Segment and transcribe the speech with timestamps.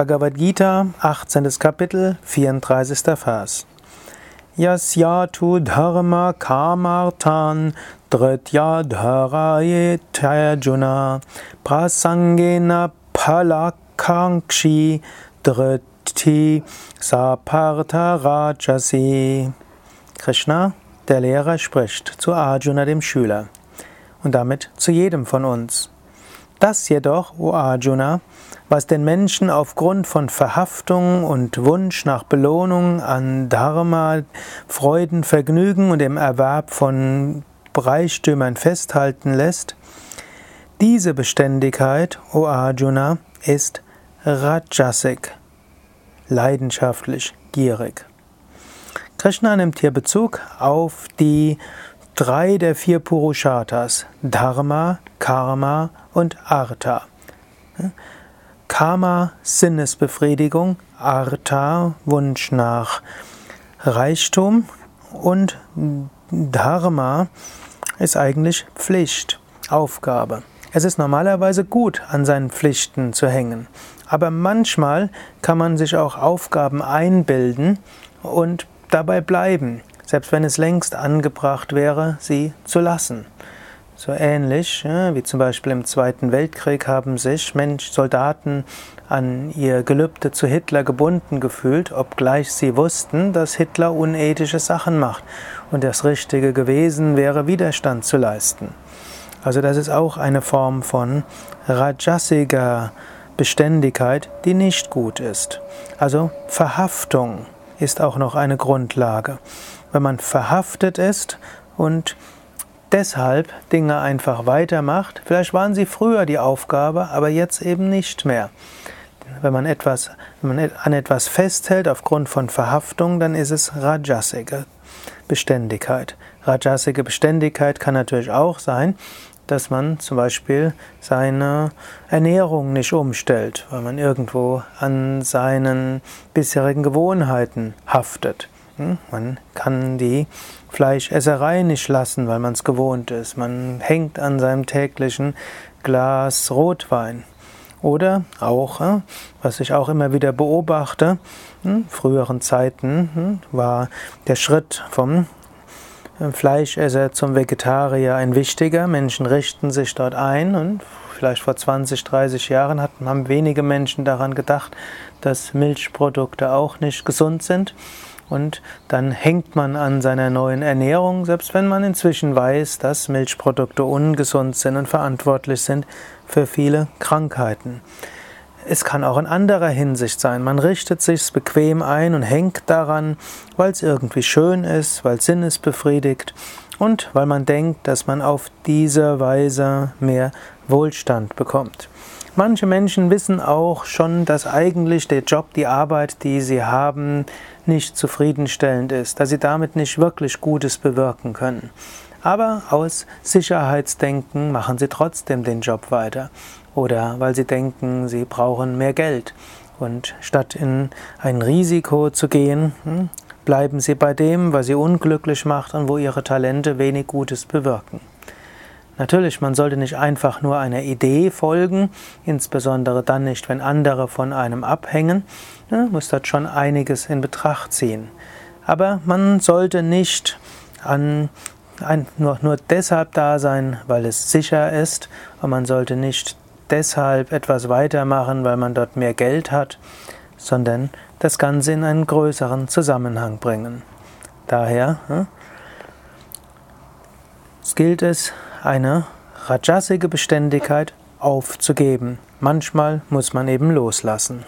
[0.00, 1.58] Bhagavad Gita, 18.
[1.58, 3.16] Kapitel, 34.
[3.16, 3.66] Vers.
[4.56, 7.74] Yasyatu dharma kamartan
[8.08, 11.20] dritya dharaye tajuna
[11.62, 15.02] prasangena palakankshi
[15.44, 16.62] driti
[16.98, 19.52] sapartha rajasi.
[20.18, 20.72] Krishna,
[21.08, 23.48] der Lehrer, spricht zu Arjuna, dem Schüler,
[24.22, 25.90] und damit zu jedem von uns.
[26.60, 28.20] Das jedoch, o Arjuna,
[28.68, 34.20] was den Menschen aufgrund von Verhaftung und Wunsch nach Belohnung an Dharma,
[34.68, 39.74] Freuden, Vergnügen und dem Erwerb von Reichtümern festhalten lässt,
[40.82, 43.82] diese Beständigkeit, o Arjuna, ist
[44.26, 45.34] Rajasik,
[46.28, 48.04] leidenschaftlich, gierig.
[49.16, 51.56] Krishna nimmt hier Bezug auf die
[52.14, 54.98] drei der vier Purusharthas, Dharma,
[55.30, 57.02] Karma und Artha.
[58.66, 63.00] Karma, Sinnesbefriedigung, Artha, Wunsch nach
[63.78, 64.68] Reichtum
[65.12, 65.56] und
[66.32, 67.28] Dharma
[68.00, 70.42] ist eigentlich Pflicht, Aufgabe.
[70.72, 73.68] Es ist normalerweise gut, an seinen Pflichten zu hängen,
[74.08, 75.10] aber manchmal
[75.42, 77.78] kann man sich auch Aufgaben einbilden
[78.24, 83.26] und dabei bleiben selbst wenn es längst angebracht wäre, sie zu lassen.
[84.00, 88.64] So ähnlich wie zum Beispiel im Zweiten Weltkrieg haben sich Mensch, Soldaten
[89.10, 95.22] an ihr Gelübde zu Hitler gebunden gefühlt, obgleich sie wussten, dass Hitler unethische Sachen macht
[95.70, 98.72] und das Richtige gewesen wäre, Widerstand zu leisten.
[99.44, 101.22] Also das ist auch eine Form von
[101.68, 102.92] rajasiger
[103.36, 105.60] Beständigkeit, die nicht gut ist.
[105.98, 107.44] Also Verhaftung
[107.78, 109.38] ist auch noch eine Grundlage
[109.92, 111.38] wenn man verhaftet ist
[111.76, 112.16] und
[112.92, 115.22] deshalb Dinge einfach weitermacht.
[115.24, 118.50] Vielleicht waren sie früher die Aufgabe, aber jetzt eben nicht mehr.
[119.42, 120.10] Wenn man, etwas,
[120.42, 124.66] wenn man an etwas festhält aufgrund von Verhaftung, dann ist es Rajasige
[125.28, 126.16] Beständigkeit.
[126.42, 128.96] Rajasige Beständigkeit kann natürlich auch sein,
[129.46, 131.70] dass man zum Beispiel seine
[132.08, 136.02] Ernährung nicht umstellt, weil man irgendwo an seinen
[136.34, 138.48] bisherigen Gewohnheiten haftet.
[138.80, 138.96] Hm?
[139.10, 140.26] Man kann die
[140.70, 143.36] Fleischesserei nicht lassen, weil man es gewohnt ist.
[143.36, 145.34] Man hängt an seinem täglichen
[145.82, 147.24] Glas Rotwein.
[147.82, 149.00] Oder auch, äh,
[149.42, 151.18] was ich auch immer wieder beobachte,
[151.62, 153.88] in hm, früheren Zeiten hm, war
[154.26, 155.26] der Schritt vom
[156.18, 158.86] äh, Fleischesser zum Vegetarier ein wichtiger.
[158.86, 160.80] Menschen richten sich dort ein und
[161.18, 164.74] vielleicht vor 20, 30 Jahren haben wenige Menschen daran gedacht,
[165.20, 167.74] dass Milchprodukte auch nicht gesund sind.
[168.30, 173.84] Und dann hängt man an seiner neuen Ernährung, selbst wenn man inzwischen weiß, dass Milchprodukte
[173.84, 175.86] ungesund sind und verantwortlich sind
[176.26, 177.82] für viele Krankheiten.
[178.66, 180.42] Es kann auch in anderer Hinsicht sein.
[180.42, 183.16] Man richtet sich bequem ein und hängt daran,
[183.56, 186.34] weil es irgendwie schön ist, weil Sinn es befriedigt
[186.78, 190.30] und weil man denkt, dass man auf diese Weise mehr
[190.68, 191.88] Wohlstand bekommt.
[192.36, 197.26] Manche Menschen wissen auch schon, dass eigentlich der Job, die Arbeit, die sie haben,
[197.66, 201.70] nicht zufriedenstellend ist, dass sie damit nicht wirklich Gutes bewirken können.
[202.22, 206.30] Aber aus Sicherheitsdenken machen sie trotzdem den Job weiter.
[206.76, 209.34] Oder weil sie denken, sie brauchen mehr Geld.
[209.80, 213.08] Und statt in ein Risiko zu gehen, hm,
[213.44, 218.00] bleiben sie bei dem, was sie unglücklich macht und wo ihre Talente wenig Gutes bewirken.
[219.00, 221.88] Natürlich, man sollte nicht einfach nur einer Idee folgen,
[222.26, 225.24] insbesondere dann nicht, wenn andere von einem abhängen.
[225.70, 228.10] Man muss dort schon einiges in Betracht ziehen.
[228.66, 230.38] Aber man sollte nicht
[230.84, 231.30] an,
[231.82, 235.08] ein, nur, nur deshalb da sein, weil es sicher ist,
[235.40, 236.36] und man sollte nicht
[236.68, 239.78] deshalb etwas weitermachen, weil man dort mehr Geld hat,
[240.36, 240.90] sondern
[241.20, 243.80] das Ganze in einen größeren Zusammenhang bringen.
[244.46, 245.26] Daher hm,
[247.62, 248.32] es gilt es,
[248.62, 249.04] eine
[249.46, 252.18] rajasige Beständigkeit aufzugeben.
[252.40, 254.44] Manchmal muss man eben loslassen.